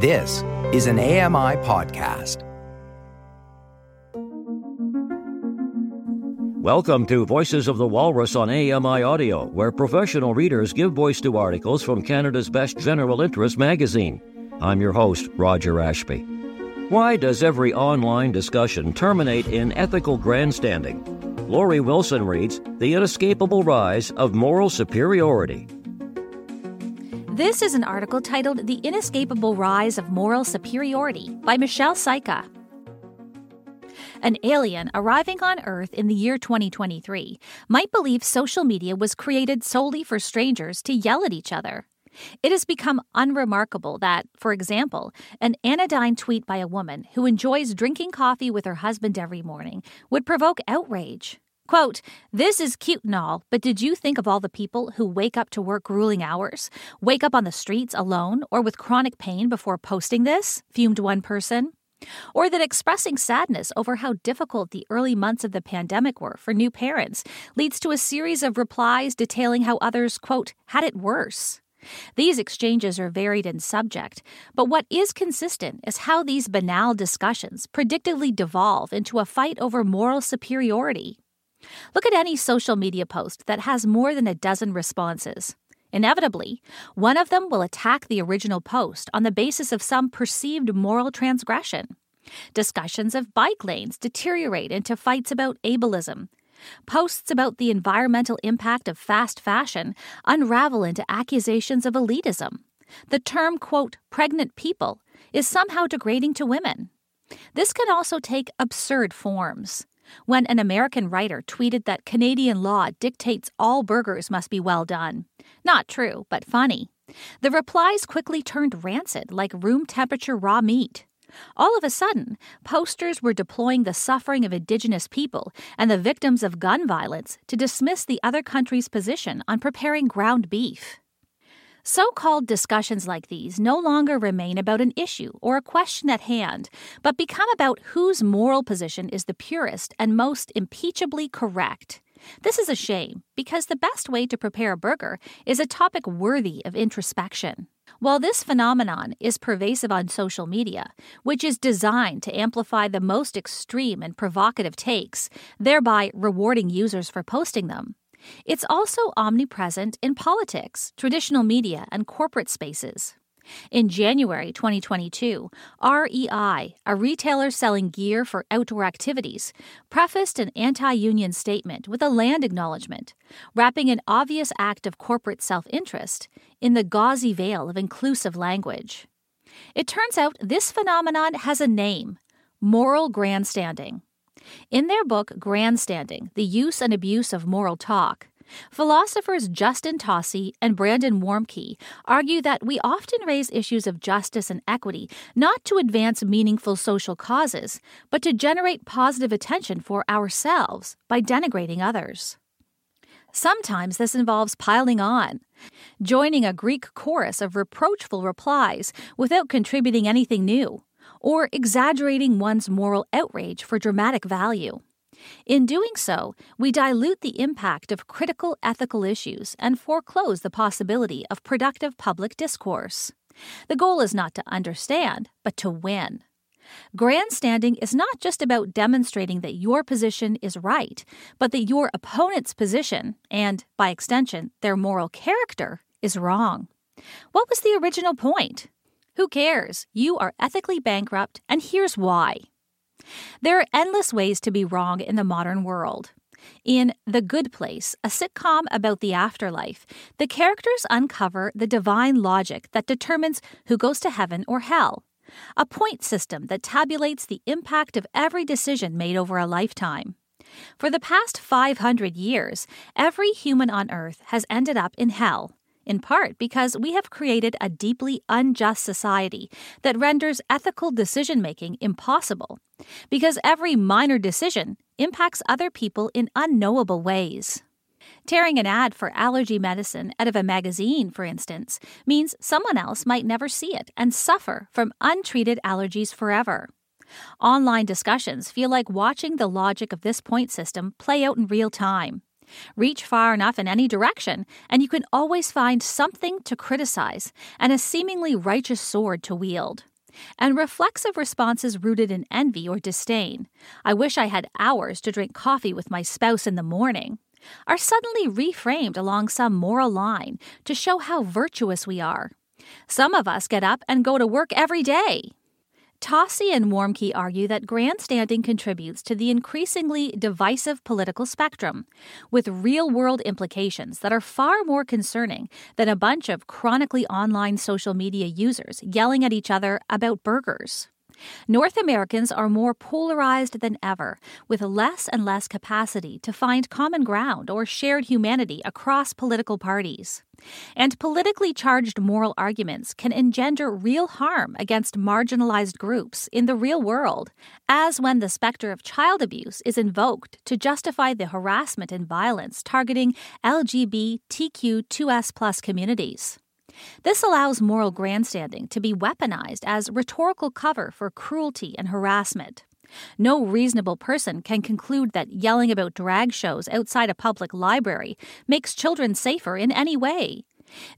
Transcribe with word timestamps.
This 0.00 0.44
is 0.72 0.86
an 0.86 1.00
AMI 1.00 1.56
podcast. 1.66 2.44
Welcome 6.62 7.04
to 7.06 7.26
Voices 7.26 7.66
of 7.66 7.78
the 7.78 7.86
Walrus 7.88 8.36
on 8.36 8.48
AMI 8.48 9.02
Audio, 9.02 9.46
where 9.46 9.72
professional 9.72 10.34
readers 10.34 10.72
give 10.72 10.92
voice 10.92 11.20
to 11.22 11.36
articles 11.36 11.82
from 11.82 12.02
Canada's 12.02 12.48
best 12.48 12.78
general 12.78 13.22
interest 13.22 13.58
magazine. 13.58 14.22
I'm 14.60 14.80
your 14.80 14.92
host, 14.92 15.30
Roger 15.36 15.80
Ashby. 15.80 16.20
Why 16.90 17.16
does 17.16 17.42
every 17.42 17.74
online 17.74 18.30
discussion 18.30 18.92
terminate 18.92 19.48
in 19.48 19.72
ethical 19.72 20.16
grandstanding? 20.16 21.02
Lori 21.48 21.80
Wilson 21.80 22.24
reads 22.24 22.60
The 22.78 22.94
Inescapable 22.94 23.64
Rise 23.64 24.12
of 24.12 24.32
Moral 24.32 24.70
Superiority. 24.70 25.66
This 27.38 27.62
is 27.62 27.74
an 27.74 27.84
article 27.84 28.20
titled 28.20 28.66
The 28.66 28.80
Inescapable 28.82 29.54
Rise 29.54 29.96
of 29.96 30.10
Moral 30.10 30.42
Superiority 30.42 31.30
by 31.44 31.56
Michelle 31.56 31.94
Cyca. 31.94 32.44
An 34.20 34.36
alien 34.42 34.90
arriving 34.92 35.40
on 35.40 35.60
Earth 35.60 35.94
in 35.94 36.08
the 36.08 36.16
year 36.16 36.36
2023 36.36 37.38
might 37.68 37.92
believe 37.92 38.24
social 38.24 38.64
media 38.64 38.96
was 38.96 39.14
created 39.14 39.62
solely 39.62 40.02
for 40.02 40.18
strangers 40.18 40.82
to 40.82 40.92
yell 40.92 41.24
at 41.24 41.32
each 41.32 41.52
other. 41.52 41.86
It 42.42 42.50
has 42.50 42.64
become 42.64 43.00
unremarkable 43.14 43.98
that, 43.98 44.26
for 44.36 44.52
example, 44.52 45.12
an 45.40 45.54
anodyne 45.62 46.16
tweet 46.16 46.44
by 46.44 46.56
a 46.56 46.66
woman 46.66 47.04
who 47.14 47.24
enjoys 47.24 47.72
drinking 47.72 48.10
coffee 48.10 48.50
with 48.50 48.64
her 48.64 48.74
husband 48.74 49.16
every 49.16 49.42
morning 49.42 49.84
would 50.10 50.26
provoke 50.26 50.58
outrage. 50.66 51.38
Quote, 51.68 52.00
This 52.32 52.60
is 52.60 52.76
cute 52.76 53.04
and 53.04 53.14
all, 53.14 53.44
but 53.50 53.60
did 53.60 53.82
you 53.82 53.94
think 53.94 54.16
of 54.16 54.26
all 54.26 54.40
the 54.40 54.48
people 54.48 54.92
who 54.96 55.06
wake 55.06 55.36
up 55.36 55.50
to 55.50 55.60
work 55.60 55.82
grueling 55.84 56.22
hours, 56.22 56.70
wake 57.02 57.22
up 57.22 57.34
on 57.34 57.44
the 57.44 57.52
streets 57.52 57.94
alone 57.94 58.42
or 58.50 58.62
with 58.62 58.78
chronic 58.78 59.18
pain 59.18 59.50
before 59.50 59.76
posting 59.76 60.24
this? 60.24 60.62
fumed 60.72 60.98
one 60.98 61.20
person. 61.20 61.72
Or 62.34 62.48
that 62.48 62.62
expressing 62.62 63.18
sadness 63.18 63.70
over 63.76 63.96
how 63.96 64.14
difficult 64.22 64.70
the 64.70 64.86
early 64.88 65.14
months 65.14 65.44
of 65.44 65.52
the 65.52 65.60
pandemic 65.60 66.22
were 66.22 66.38
for 66.38 66.54
new 66.54 66.70
parents 66.70 67.22
leads 67.54 67.78
to 67.80 67.90
a 67.90 67.98
series 67.98 68.42
of 68.42 68.56
replies 68.56 69.14
detailing 69.14 69.62
how 69.62 69.76
others, 69.82 70.16
quote, 70.16 70.54
had 70.68 70.84
it 70.84 70.96
worse. 70.96 71.60
These 72.16 72.38
exchanges 72.38 72.98
are 72.98 73.10
varied 73.10 73.44
in 73.44 73.60
subject, 73.60 74.22
but 74.54 74.70
what 74.70 74.86
is 74.88 75.12
consistent 75.12 75.80
is 75.86 75.98
how 75.98 76.22
these 76.22 76.48
banal 76.48 76.94
discussions 76.94 77.66
predictably 77.66 78.34
devolve 78.34 78.94
into 78.94 79.18
a 79.18 79.26
fight 79.26 79.58
over 79.60 79.84
moral 79.84 80.22
superiority. 80.22 81.18
Look 81.94 82.06
at 82.06 82.14
any 82.14 82.36
social 82.36 82.76
media 82.76 83.06
post 83.06 83.46
that 83.46 83.60
has 83.60 83.86
more 83.86 84.14
than 84.14 84.26
a 84.26 84.34
dozen 84.34 84.72
responses. 84.72 85.56
Inevitably, 85.92 86.62
one 86.94 87.16
of 87.16 87.30
them 87.30 87.48
will 87.48 87.62
attack 87.62 88.06
the 88.06 88.20
original 88.20 88.60
post 88.60 89.08
on 89.14 89.22
the 89.22 89.30
basis 89.30 89.72
of 89.72 89.82
some 89.82 90.10
perceived 90.10 90.74
moral 90.74 91.10
transgression. 91.10 91.96
Discussions 92.52 93.14
of 93.14 93.32
bike 93.32 93.64
lanes 93.64 93.96
deteriorate 93.96 94.70
into 94.70 94.96
fights 94.96 95.30
about 95.30 95.56
ableism. 95.64 96.28
Posts 96.86 97.30
about 97.30 97.56
the 97.56 97.70
environmental 97.70 98.38
impact 98.42 98.88
of 98.88 98.98
fast 98.98 99.40
fashion 99.40 99.94
unravel 100.26 100.84
into 100.84 101.04
accusations 101.08 101.86
of 101.86 101.94
elitism. 101.94 102.58
The 103.08 103.20
term, 103.20 103.58
quote, 103.58 103.96
pregnant 104.10 104.56
people 104.56 105.00
is 105.32 105.48
somehow 105.48 105.86
degrading 105.86 106.34
to 106.34 106.46
women. 106.46 106.90
This 107.54 107.72
can 107.72 107.90
also 107.90 108.18
take 108.18 108.50
absurd 108.58 109.14
forms 109.14 109.86
when 110.26 110.46
an 110.46 110.58
American 110.58 111.10
writer 111.10 111.42
tweeted 111.46 111.84
that 111.84 112.04
Canadian 112.04 112.62
law 112.62 112.88
dictates 113.00 113.50
all 113.58 113.82
burgers 113.82 114.30
must 114.30 114.50
be 114.50 114.60
well 114.60 114.84
done. 114.84 115.26
Not 115.64 115.88
true, 115.88 116.26
but 116.28 116.44
funny. 116.44 116.90
The 117.40 117.50
replies 117.50 118.06
quickly 118.06 118.42
turned 118.42 118.84
rancid 118.84 119.32
like 119.32 119.52
room 119.54 119.86
temperature 119.86 120.36
raw 120.36 120.60
meat. 120.60 121.06
All 121.56 121.76
of 121.76 121.84
a 121.84 121.90
sudden, 121.90 122.38
posters 122.64 123.22
were 123.22 123.34
deploying 123.34 123.84
the 123.84 123.94
suffering 123.94 124.44
of 124.44 124.52
Indigenous 124.52 125.08
people 125.08 125.52
and 125.76 125.90
the 125.90 125.98
victims 125.98 126.42
of 126.42 126.58
gun 126.58 126.86
violence 126.86 127.38
to 127.48 127.56
dismiss 127.56 128.04
the 128.04 128.20
other 128.22 128.42
country's 128.42 128.88
position 128.88 129.42
on 129.46 129.58
preparing 129.58 130.06
ground 130.06 130.48
beef. 130.48 131.00
So 131.90 132.10
called 132.10 132.46
discussions 132.46 133.08
like 133.08 133.28
these 133.28 133.58
no 133.58 133.78
longer 133.78 134.18
remain 134.18 134.58
about 134.58 134.82
an 134.82 134.92
issue 134.94 135.32
or 135.40 135.56
a 135.56 135.62
question 135.62 136.10
at 136.10 136.20
hand, 136.20 136.68
but 137.02 137.16
become 137.16 137.48
about 137.54 137.80
whose 137.94 138.22
moral 138.22 138.62
position 138.62 139.08
is 139.08 139.24
the 139.24 139.32
purest 139.32 139.94
and 139.98 140.14
most 140.14 140.52
impeachably 140.54 141.30
correct. 141.30 142.02
This 142.42 142.58
is 142.58 142.68
a 142.68 142.74
shame, 142.74 143.22
because 143.36 143.66
the 143.66 143.74
best 143.74 144.10
way 144.10 144.26
to 144.26 144.36
prepare 144.36 144.72
a 144.72 144.76
burger 144.76 145.18
is 145.46 145.58
a 145.58 145.64
topic 145.64 146.06
worthy 146.06 146.62
of 146.66 146.76
introspection. 146.76 147.68
While 148.00 148.20
this 148.20 148.44
phenomenon 148.44 149.14
is 149.18 149.38
pervasive 149.38 149.90
on 149.90 150.08
social 150.08 150.46
media, 150.46 150.90
which 151.22 151.42
is 151.42 151.56
designed 151.56 152.22
to 152.24 152.38
amplify 152.38 152.88
the 152.88 153.00
most 153.00 153.34
extreme 153.34 154.02
and 154.02 154.14
provocative 154.14 154.76
takes, 154.76 155.30
thereby 155.58 156.10
rewarding 156.12 156.68
users 156.68 157.08
for 157.08 157.22
posting 157.22 157.68
them, 157.68 157.94
it's 158.44 158.64
also 158.68 159.12
omnipresent 159.16 159.98
in 160.02 160.14
politics, 160.14 160.92
traditional 160.96 161.42
media, 161.42 161.86
and 161.90 162.06
corporate 162.06 162.48
spaces. 162.48 163.14
In 163.70 163.88
January 163.88 164.52
2022, 164.52 165.50
REI, 165.82 166.74
a 166.86 166.96
retailer 166.96 167.50
selling 167.50 167.88
gear 167.90 168.24
for 168.24 168.44
outdoor 168.50 168.84
activities, 168.84 169.52
prefaced 169.90 170.38
an 170.38 170.50
anti 170.54 170.92
union 170.92 171.32
statement 171.32 171.88
with 171.88 172.02
a 172.02 172.08
land 172.08 172.44
acknowledgement, 172.44 173.14
wrapping 173.54 173.90
an 173.90 174.00
obvious 174.06 174.52
act 174.58 174.86
of 174.86 174.98
corporate 174.98 175.42
self 175.42 175.66
interest 175.70 176.28
in 176.60 176.74
the 176.74 176.84
gauzy 176.84 177.32
veil 177.32 177.68
of 177.68 177.76
inclusive 177.76 178.36
language. 178.36 179.06
It 179.74 179.86
turns 179.86 180.18
out 180.18 180.36
this 180.40 180.70
phenomenon 180.70 181.34
has 181.34 181.60
a 181.60 181.68
name 181.68 182.18
moral 182.60 183.08
grandstanding. 183.08 184.02
In 184.70 184.86
their 184.86 185.04
book 185.04 185.32
Grandstanding 185.38 186.30
The 186.34 186.44
Use 186.44 186.82
and 186.82 186.92
Abuse 186.92 187.32
of 187.32 187.46
Moral 187.46 187.76
Talk, 187.76 188.28
philosophers 188.70 189.48
Justin 189.48 189.98
Tosi 189.98 190.52
and 190.60 190.76
Brandon 190.76 191.20
Warmke 191.20 191.76
argue 192.06 192.40
that 192.42 192.64
we 192.64 192.80
often 192.80 193.20
raise 193.26 193.50
issues 193.50 193.86
of 193.86 194.00
justice 194.00 194.50
and 194.50 194.62
equity 194.66 195.08
not 195.34 195.64
to 195.64 195.76
advance 195.76 196.24
meaningful 196.24 196.76
social 196.76 197.16
causes, 197.16 197.80
but 198.10 198.22
to 198.22 198.32
generate 198.32 198.84
positive 198.84 199.32
attention 199.32 199.80
for 199.80 200.04
ourselves 200.08 200.96
by 201.08 201.20
denigrating 201.20 201.80
others. 201.80 202.36
Sometimes 203.32 203.98
this 203.98 204.14
involves 204.14 204.54
piling 204.54 205.00
on, 205.00 205.40
joining 206.00 206.44
a 206.44 206.52
Greek 206.54 206.94
chorus 206.94 207.42
of 207.42 207.56
reproachful 207.56 208.22
replies 208.22 208.92
without 209.16 209.48
contributing 209.48 210.08
anything 210.08 210.44
new 210.44 210.82
or 211.20 211.48
exaggerating 211.52 212.38
one's 212.38 212.68
moral 212.68 213.06
outrage 213.12 213.64
for 213.64 213.78
dramatic 213.78 214.24
value. 214.24 214.80
In 215.46 215.66
doing 215.66 215.90
so, 215.96 216.34
we 216.58 216.70
dilute 216.70 217.20
the 217.22 217.40
impact 217.40 217.90
of 217.90 218.06
critical 218.06 218.56
ethical 218.62 219.04
issues 219.04 219.56
and 219.58 219.80
foreclose 219.80 220.40
the 220.40 220.50
possibility 220.50 221.24
of 221.30 221.42
productive 221.42 221.96
public 221.98 222.36
discourse. 222.36 223.12
The 223.68 223.76
goal 223.76 224.00
is 224.00 224.14
not 224.14 224.34
to 224.34 224.42
understand, 224.46 225.30
but 225.44 225.56
to 225.58 225.70
win. 225.70 226.22
Grandstanding 226.94 227.76
is 227.76 227.94
not 227.94 228.20
just 228.20 228.42
about 228.42 228.74
demonstrating 228.74 229.40
that 229.40 229.54
your 229.54 229.82
position 229.82 230.36
is 230.36 230.56
right, 230.56 231.04
but 231.38 231.50
that 231.52 231.64
your 231.64 231.90
opponent's 231.94 232.52
position, 232.52 233.14
and 233.30 233.64
by 233.76 233.88
extension, 233.88 234.50
their 234.60 234.76
moral 234.76 235.08
character, 235.08 235.80
is 236.02 236.16
wrong. 236.16 236.68
What 237.32 237.48
was 237.48 237.60
the 237.60 237.78
original 237.80 238.14
point? 238.14 238.66
Who 239.18 239.26
cares? 239.26 239.84
You 239.92 240.16
are 240.18 240.32
ethically 240.38 240.78
bankrupt, 240.78 241.40
and 241.48 241.60
here's 241.60 241.98
why. 241.98 242.36
There 243.42 243.58
are 243.58 243.66
endless 243.74 244.12
ways 244.12 244.40
to 244.42 244.52
be 244.52 244.64
wrong 244.64 245.00
in 245.00 245.16
the 245.16 245.24
modern 245.24 245.64
world. 245.64 246.12
In 246.64 246.92
The 247.04 247.20
Good 247.20 247.50
Place, 247.50 247.96
a 248.04 248.10
sitcom 248.10 248.62
about 248.70 249.00
the 249.00 249.12
afterlife, 249.12 249.86
the 250.18 250.28
characters 250.28 250.86
uncover 250.88 251.50
the 251.52 251.66
divine 251.66 252.22
logic 252.22 252.68
that 252.70 252.86
determines 252.86 253.42
who 253.66 253.76
goes 253.76 253.98
to 254.00 254.10
heaven 254.10 254.44
or 254.46 254.60
hell, 254.60 255.02
a 255.56 255.66
point 255.66 256.04
system 256.04 256.46
that 256.46 256.62
tabulates 256.62 257.26
the 257.26 257.42
impact 257.44 257.96
of 257.96 258.06
every 258.14 258.44
decision 258.44 258.96
made 258.96 259.16
over 259.16 259.36
a 259.36 259.48
lifetime. 259.48 260.14
For 260.78 260.90
the 260.90 261.00
past 261.00 261.38
500 261.40 262.16
years, 262.16 262.68
every 262.94 263.30
human 263.30 263.68
on 263.68 263.90
earth 263.90 264.22
has 264.26 264.46
ended 264.48 264.76
up 264.76 264.94
in 264.96 265.08
hell 265.08 265.57
in 265.88 265.98
part 265.98 266.38
because 266.38 266.76
we 266.78 266.92
have 266.92 267.10
created 267.10 267.56
a 267.60 267.68
deeply 267.68 268.20
unjust 268.28 268.84
society 268.84 269.50
that 269.82 269.98
renders 269.98 270.40
ethical 270.48 270.90
decision 270.90 271.42
making 271.42 271.78
impossible, 271.80 272.58
because 273.10 273.38
every 273.42 273.74
minor 273.74 274.18
decision 274.18 274.76
impacts 274.98 275.42
other 275.48 275.70
people 275.70 276.10
in 276.14 276.30
unknowable 276.36 277.02
ways. 277.02 277.62
Tearing 278.26 278.58
an 278.58 278.66
ad 278.66 278.94
for 278.94 279.10
allergy 279.14 279.58
medicine 279.58 280.12
out 280.18 280.28
of 280.28 280.36
a 280.36 280.42
magazine, 280.42 281.10
for 281.10 281.24
instance, 281.24 281.80
means 282.06 282.34
someone 282.40 282.76
else 282.76 283.06
might 283.06 283.26
never 283.26 283.48
see 283.48 283.74
it 283.74 283.90
and 283.96 284.14
suffer 284.14 284.68
from 284.72 284.92
untreated 285.00 285.58
allergies 285.64 286.14
forever. 286.14 286.68
Online 287.40 287.86
discussions 287.86 288.50
feel 288.50 288.68
like 288.68 288.90
watching 288.90 289.36
the 289.36 289.48
logic 289.48 289.92
of 289.92 290.02
this 290.02 290.20
point 290.20 290.50
system 290.50 290.94
play 290.98 291.24
out 291.24 291.36
in 291.36 291.46
real 291.46 291.70
time. 291.70 292.22
Reach 292.76 293.04
far 293.04 293.34
enough 293.34 293.58
in 293.58 293.68
any 293.68 293.88
direction, 293.88 294.46
and 294.68 294.82
you 294.82 294.88
can 294.88 295.04
always 295.12 295.52
find 295.52 295.82
something 295.82 296.40
to 296.42 296.56
criticize 296.56 297.32
and 297.58 297.72
a 297.72 297.78
seemingly 297.78 298.34
righteous 298.34 298.80
sword 298.80 299.22
to 299.24 299.34
wield. 299.34 299.84
and 300.38 300.56
reflexive 300.56 301.16
responses 301.16 301.82
rooted 301.82 302.10
in 302.10 302.26
envy 302.30 302.68
or 302.68 302.78
disdain. 302.78 303.48
I 303.84 303.94
wish 303.94 304.18
I 304.18 304.26
had 304.26 304.48
hours 304.58 305.00
to 305.02 305.12
drink 305.12 305.34
coffee 305.34 305.72
with 305.72 305.90
my 305.90 306.02
spouse 306.02 306.46
in 306.46 306.54
the 306.54 306.62
morning. 306.62 307.18
Are 307.66 307.78
suddenly 307.78 308.26
reframed 308.28 308.96
along 308.96 309.28
some 309.28 309.54
moral 309.54 309.90
line 309.90 310.38
to 310.64 310.74
show 310.74 310.98
how 310.98 311.22
virtuous 311.22 311.86
we 311.86 312.00
are. 312.00 312.30
Some 312.88 313.14
of 313.14 313.28
us 313.28 313.46
get 313.46 313.62
up 313.62 313.84
and 313.88 314.04
go 314.04 314.18
to 314.18 314.26
work 314.26 314.52
every 314.52 314.82
day. 314.82 315.30
Tosi 316.00 316.52
and 316.52 316.66
Warmke 316.66 317.10
argue 317.14 317.48
that 317.48 317.66
grandstanding 317.66 318.42
contributes 318.42 319.02
to 319.02 319.14
the 319.14 319.30
increasingly 319.30 320.12
divisive 320.18 320.82
political 320.84 321.26
spectrum, 321.26 321.86
with 322.30 322.46
real 322.46 322.88
world 322.88 323.20
implications 323.22 323.98
that 323.98 324.12
are 324.12 324.20
far 324.20 324.62
more 324.64 324.84
concerning 324.84 325.48
than 325.76 325.88
a 325.88 325.96
bunch 325.96 326.28
of 326.28 326.46
chronically 326.46 327.06
online 327.06 327.56
social 327.56 327.94
media 327.94 328.26
users 328.26 328.80
yelling 328.82 329.24
at 329.24 329.32
each 329.32 329.50
other 329.50 329.80
about 329.90 330.22
burgers. 330.22 330.88
North 331.46 331.76
Americans 331.76 332.32
are 332.32 332.48
more 332.48 332.74
polarized 332.74 333.60
than 333.60 333.76
ever, 333.82 334.18
with 334.48 334.62
less 334.62 335.08
and 335.08 335.24
less 335.24 335.48
capacity 335.48 336.18
to 336.20 336.32
find 336.32 336.70
common 336.70 337.04
ground 337.04 337.50
or 337.50 337.66
shared 337.66 338.06
humanity 338.06 338.62
across 338.64 339.12
political 339.12 339.58
parties. 339.58 340.22
And 340.76 340.98
politically 340.98 341.52
charged 341.52 342.00
moral 342.00 342.34
arguments 342.38 342.94
can 342.94 343.12
engender 343.12 343.70
real 343.70 344.06
harm 344.06 344.56
against 344.58 344.98
marginalized 344.98 345.76
groups 345.78 346.28
in 346.32 346.46
the 346.46 346.54
real 346.54 346.80
world, 346.80 347.30
as 347.68 348.00
when 348.00 348.20
the 348.20 348.28
specter 348.28 348.70
of 348.70 348.82
child 348.82 349.22
abuse 349.22 349.60
is 349.66 349.76
invoked 349.76 350.38
to 350.44 350.56
justify 350.56 351.14
the 351.14 351.26
harassment 351.26 351.92
and 351.92 352.06
violence 352.06 352.62
targeting 352.62 353.14
LGBTQ2S 353.44 355.62
communities. 355.62 356.38
This 357.02 357.22
allows 357.22 357.60
moral 357.60 357.90
grandstanding 357.90 358.68
to 358.68 358.80
be 358.80 358.92
weaponized 358.92 359.64
as 359.64 359.90
rhetorical 359.90 360.50
cover 360.50 360.90
for 360.90 361.10
cruelty 361.10 361.74
and 361.78 361.88
harassment. 361.88 362.64
No 363.18 363.44
reasonable 363.44 363.96
person 363.96 364.42
can 364.42 364.62
conclude 364.62 365.12
that 365.12 365.32
yelling 365.32 365.70
about 365.70 365.94
drag 365.94 366.32
shows 366.32 366.68
outside 366.68 367.10
a 367.10 367.14
public 367.14 367.52
library 367.52 368.16
makes 368.46 368.74
children 368.74 369.14
safer 369.14 369.56
in 369.56 369.70
any 369.72 369.96
way. 369.96 370.44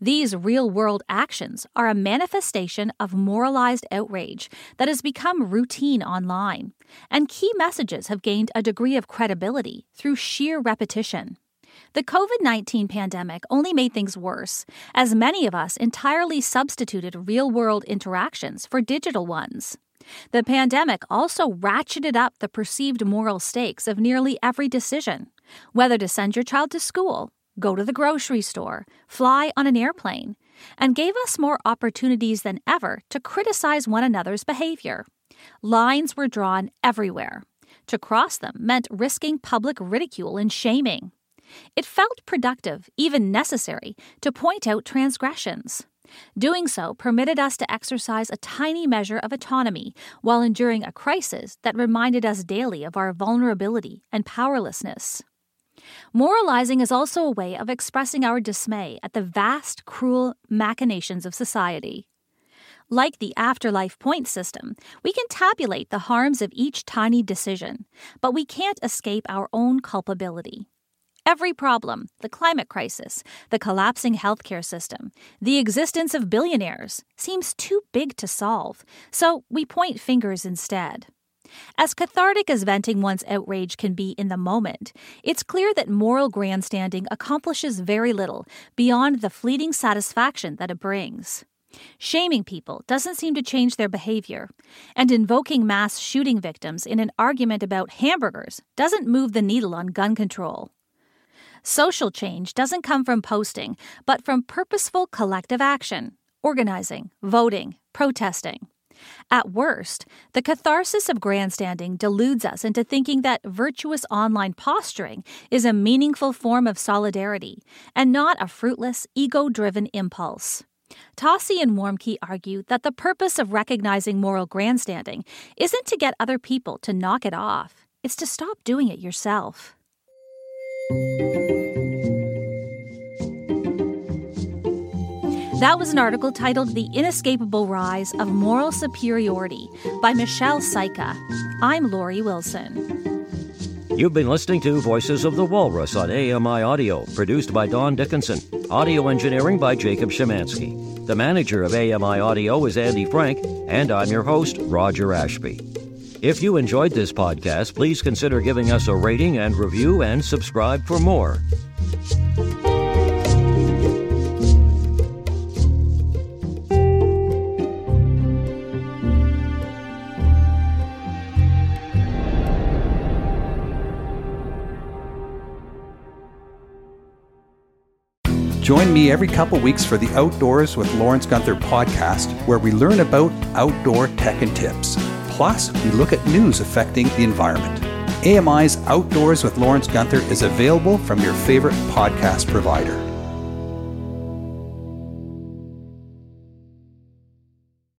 These 0.01 0.35
real 0.35 0.69
world 0.69 1.03
actions 1.09 1.67
are 1.77 1.89
a 1.89 1.95
manifestation 1.95 2.93
of 2.99 3.15
moralized 3.15 3.87
outrage 3.93 4.51
that 4.79 4.89
has 4.89 5.03
become 5.03 5.51
routine 5.51 6.03
online, 6.03 6.73
and 7.11 7.29
key 7.29 7.53
messages 7.57 8.09
have 8.09 8.23
gained 8.23 8.51
a 8.55 8.63
degree 8.63 8.97
of 8.97 9.09
credibility 9.09 9.87
through 9.95 10.17
sheer 10.17 10.59
repetition. 10.59 11.37
The 11.93 12.05
COVID 12.05 12.41
19 12.41 12.89
pandemic 12.89 13.43
only 13.51 13.73
made 13.73 13.93
things 13.93 14.17
worse, 14.17 14.65
as 14.95 15.15
many 15.15 15.47
of 15.47 15.55
us 15.55 15.77
entirely 15.77 16.41
substituted 16.41 17.29
real 17.29 17.51
world 17.51 17.85
interactions 17.85 18.67
for 18.67 18.81
digital 18.81 19.27
ones. 19.27 19.77
The 20.31 20.45
pandemic 20.45 21.03
also 21.11 21.51
ratcheted 21.51 22.17
up 22.17 22.39
the 22.39 22.49
perceived 22.49 23.05
moral 23.05 23.41
stakes 23.41 23.89
of 23.89 23.99
nearly 23.99 24.39
every 24.43 24.69
decision 24.69 25.31
whether 25.73 25.99
to 25.99 26.09
send 26.09 26.37
your 26.37 26.43
child 26.45 26.71
to 26.71 26.81
school, 26.81 27.31
go 27.59 27.75
to 27.75 27.85
the 27.85 27.93
grocery 27.93 28.41
store, 28.41 28.87
fly 29.09 29.51
on 29.57 29.67
an 29.67 29.77
airplane, 29.77 30.37
and 30.79 30.95
gave 30.95 31.15
us 31.25 31.39
more 31.39 31.59
opportunities 31.65 32.43
than 32.43 32.61
ever 32.67 33.03
to 33.11 33.21
criticize 33.21 33.89
one 33.89 34.05
another's 34.05 34.45
behavior. 34.45 35.05
Lines 35.63 36.17
were 36.17 36.29
drawn 36.29 36.71
everywhere. 36.85 37.43
To 37.87 37.99
cross 37.99 38.39
them 38.39 38.55
meant 38.59 38.89
risking 38.91 39.39
public 39.39 39.77
ridicule 39.81 40.37
and 40.37 40.53
shaming. 40.53 41.13
It 41.77 41.87
felt 41.87 42.25
productive, 42.27 42.89
even 42.97 43.31
necessary, 43.31 43.97
to 44.21 44.33
point 44.33 44.67
out 44.67 44.85
transgressions. 44.85 45.87
Doing 46.37 46.67
so 46.67 46.95
permitted 46.95 47.39
us 47.39 47.57
to 47.59 47.73
exercise 47.73 48.31
a 48.31 48.37
tiny 48.37 48.87
measure 48.87 49.19
of 49.19 49.33
autonomy 49.33 49.95
while 50.23 50.43
enduring 50.43 50.85
a 50.85 50.93
crisis 50.93 51.57
that 51.63 51.77
reminded 51.77 52.27
us 52.27 52.45
daily 52.45 52.85
of 52.85 52.97
our 52.97 53.13
vulnerability 53.13 54.03
and 54.13 54.27
powerlessness. 54.27 55.23
Moralizing 56.13 56.81
is 56.81 56.93
also 56.93 57.23
a 57.25 57.31
way 57.31 57.57
of 57.57 57.71
expressing 57.71 58.25
our 58.25 58.41
dismay 58.41 58.99
at 59.03 59.13
the 59.13 59.23
vast, 59.23 59.85
cruel 59.85 60.35
machinations 60.49 61.25
of 61.25 61.35
society. 61.35 62.07
Like 62.89 63.19
the 63.19 63.33
afterlife 63.37 63.99
point 63.99 64.27
system, 64.27 64.75
we 65.05 65.13
can 65.13 65.27
tabulate 65.29 65.91
the 65.91 66.01
harms 66.11 66.43
of 66.43 66.51
each 66.53 66.85
tiny 66.85 67.23
decision, 67.23 67.87
but 68.21 68.35
we 68.35 68.45
can't 68.45 68.81
escape 68.83 69.27
our 69.29 69.49
own 69.53 69.81
culpability. 69.81 70.67
Every 71.31 71.53
problem 71.55 72.09
the 72.23 72.29
climate 72.29 72.69
crisis, 72.69 73.23
the 73.51 73.59
collapsing 73.61 74.17
healthcare 74.17 74.65
system, 74.65 75.13
the 75.41 75.59
existence 75.59 76.13
of 76.13 76.29
billionaires 76.29 77.05
seems 77.17 77.55
too 77.55 77.83
big 77.93 78.17
to 78.17 78.27
solve, 78.27 78.85
so 79.13 79.45
we 79.49 79.65
point 79.65 80.01
fingers 80.01 80.45
instead. 80.45 81.07
As 81.79 81.95
cathartic 81.95 82.51
as 82.51 82.65
venting 82.65 83.01
one's 83.01 83.23
outrage 83.29 83.77
can 83.77 83.95
be 83.95 84.11
in 84.19 84.27
the 84.27 84.37
moment, 84.37 84.93
it's 85.23 85.45
clear 85.45 85.73
that 85.75 85.89
moral 85.89 86.31
grandstanding 86.31 87.07
accomplishes 87.13 87.79
very 87.79 88.13
little 88.13 88.45
beyond 88.75 89.21
the 89.21 89.31
fleeting 89.31 89.73
satisfaction 89.73 90.57
that 90.57 90.73
it 90.73 90.81
brings. 90.81 91.45
Shaming 91.97 92.43
people 92.43 92.83
doesn't 92.89 93.19
seem 93.19 93.37
to 93.37 93.51
change 93.53 93.77
their 93.77 93.89
behavior, 93.89 94.49
and 94.97 95.13
invoking 95.13 95.65
mass 95.65 96.01
shooting 96.01 96.41
victims 96.41 96.87
in 96.87 96.99
an 96.99 97.13
argument 97.21 97.63
about 97.63 97.93
hamburgers 98.03 98.61
doesn't 98.75 99.07
move 99.07 99.33
the 99.33 99.43
needle 99.43 99.77
on 99.77 99.87
gun 99.87 100.17
control. 100.17 100.73
Social 101.63 102.11
change 102.11 102.55
doesn't 102.55 102.83
come 102.83 103.05
from 103.05 103.23
posting, 103.23 103.77
but 104.07 104.25
from 104.25 104.43
purposeful 104.43 105.07
collective 105.07 105.61
action, 105.61 106.17
organizing, 106.43 107.11
voting, 107.23 107.77
protesting. 107.93 108.69
At 109.31 109.51
worst, 109.51 110.07
the 110.33 110.43
catharsis 110.43 111.09
of 111.09 111.21
grandstanding 111.21 111.97
deludes 111.97 112.45
us 112.45 112.65
into 112.65 112.85
thinking 112.85 113.23
that 113.23 113.41
virtuous 113.45 114.05
online 114.11 114.53
posturing 114.55 115.25
is 115.51 115.65
a 115.65 115.73
meaningful 115.73 116.33
form 116.33 116.67
of 116.67 116.79
solidarity 116.79 117.63
and 117.95 118.13
not 118.13 118.37
a 118.41 118.49
fruitless, 118.49 119.07
ego 119.15 119.49
driven 119.49 119.87
impulse. 119.87 120.65
Tosi 121.17 121.63
and 121.63 121.73
Warmke 121.73 122.17
argue 122.23 122.65
that 122.65 122.83
the 122.83 122.93
purpose 122.93 123.39
of 123.39 123.53
recognizing 123.53 124.21
moral 124.21 124.47
grandstanding 124.47 125.25
isn't 125.57 125.87
to 125.87 125.97
get 125.97 126.15
other 126.19 126.39
people 126.39 126.79
to 126.79 126.93
knock 126.93 127.25
it 127.25 127.35
off, 127.35 127.87
it's 128.03 128.17
to 128.17 128.27
stop 128.27 128.59
doing 128.65 128.89
it 128.89 128.99
yourself. 128.99 129.77
That 135.61 135.79
was 135.79 135.93
an 135.93 135.99
article 135.99 136.33
titled 136.33 136.75
The 136.75 136.89
Inescapable 136.95 137.69
Rise 137.69 138.13
of 138.15 138.29
Moral 138.29 138.73
Superiority 138.73 139.69
by 140.03 140.15
Michelle 140.15 140.61
Cyca. 140.61 141.15
I'm 141.63 141.93
Laurie 141.93 142.23
Wilson. 142.23 143.27
You've 143.91 144.15
been 144.15 144.29
listening 144.29 144.63
to 144.63 144.81
Voices 144.81 145.25
of 145.25 145.37
the 145.37 145.45
Walrus 145.45 145.95
on 145.95 146.11
AMI 146.11 146.63
Audio, 146.63 147.05
produced 147.15 147.53
by 147.53 147.69
Don 147.69 147.95
Dickinson. 147.95 148.41
Audio 148.71 149.07
engineering 149.09 149.59
by 149.59 149.77
Jacob 149.77 150.11
Shemansky. 150.11 151.07
The 151.07 151.15
manager 151.15 151.63
of 151.63 151.73
AMI 151.73 152.19
Audio 152.19 152.65
is 152.65 152.77
Andy 152.77 153.05
Frank, 153.05 153.39
and 153.69 153.93
I'm 153.93 154.09
your 154.09 154.25
host, 154.25 154.57
Roger 154.61 155.13
Ashby. 155.13 155.80
If 156.23 156.43
you 156.43 156.59
enjoyed 156.59 156.93
this 156.93 157.15
podcast, 157.15 157.75
please 157.75 158.03
consider 158.03 158.43
giving 158.43 158.71
us 158.71 158.89
a 158.89 158.95
rating 158.95 159.39
and 159.39 159.57
review 159.57 160.03
and 160.03 160.23
subscribe 160.23 160.85
for 160.85 160.99
more. 160.99 161.39
Join 178.61 178.93
me 178.93 179.11
every 179.11 179.27
couple 179.27 179.59
weeks 179.59 179.87
for 179.87 179.97
the 179.97 180.09
Outdoors 180.15 180.77
with 180.77 180.93
Lawrence 180.97 181.25
Gunther 181.25 181.55
podcast, 181.57 182.31
where 182.47 182.59
we 182.59 182.73
learn 182.73 183.01
about 183.01 183.33
outdoor 183.55 184.09
tech 184.09 184.43
and 184.43 184.55
tips. 184.55 185.10
Plus, 185.41 185.73
we 185.85 185.91
look 185.93 186.13
at 186.13 186.23
news 186.27 186.61
affecting 186.61 187.09
the 187.09 187.23
environment. 187.23 187.83
AMI's 188.27 188.77
Outdoors 188.87 189.43
with 189.43 189.57
Lawrence 189.57 189.87
Gunther 189.87 190.21
is 190.31 190.43
available 190.43 190.99
from 190.99 191.19
your 191.19 191.33
favorite 191.33 191.73
podcast 191.95 192.47
provider. 192.47 193.10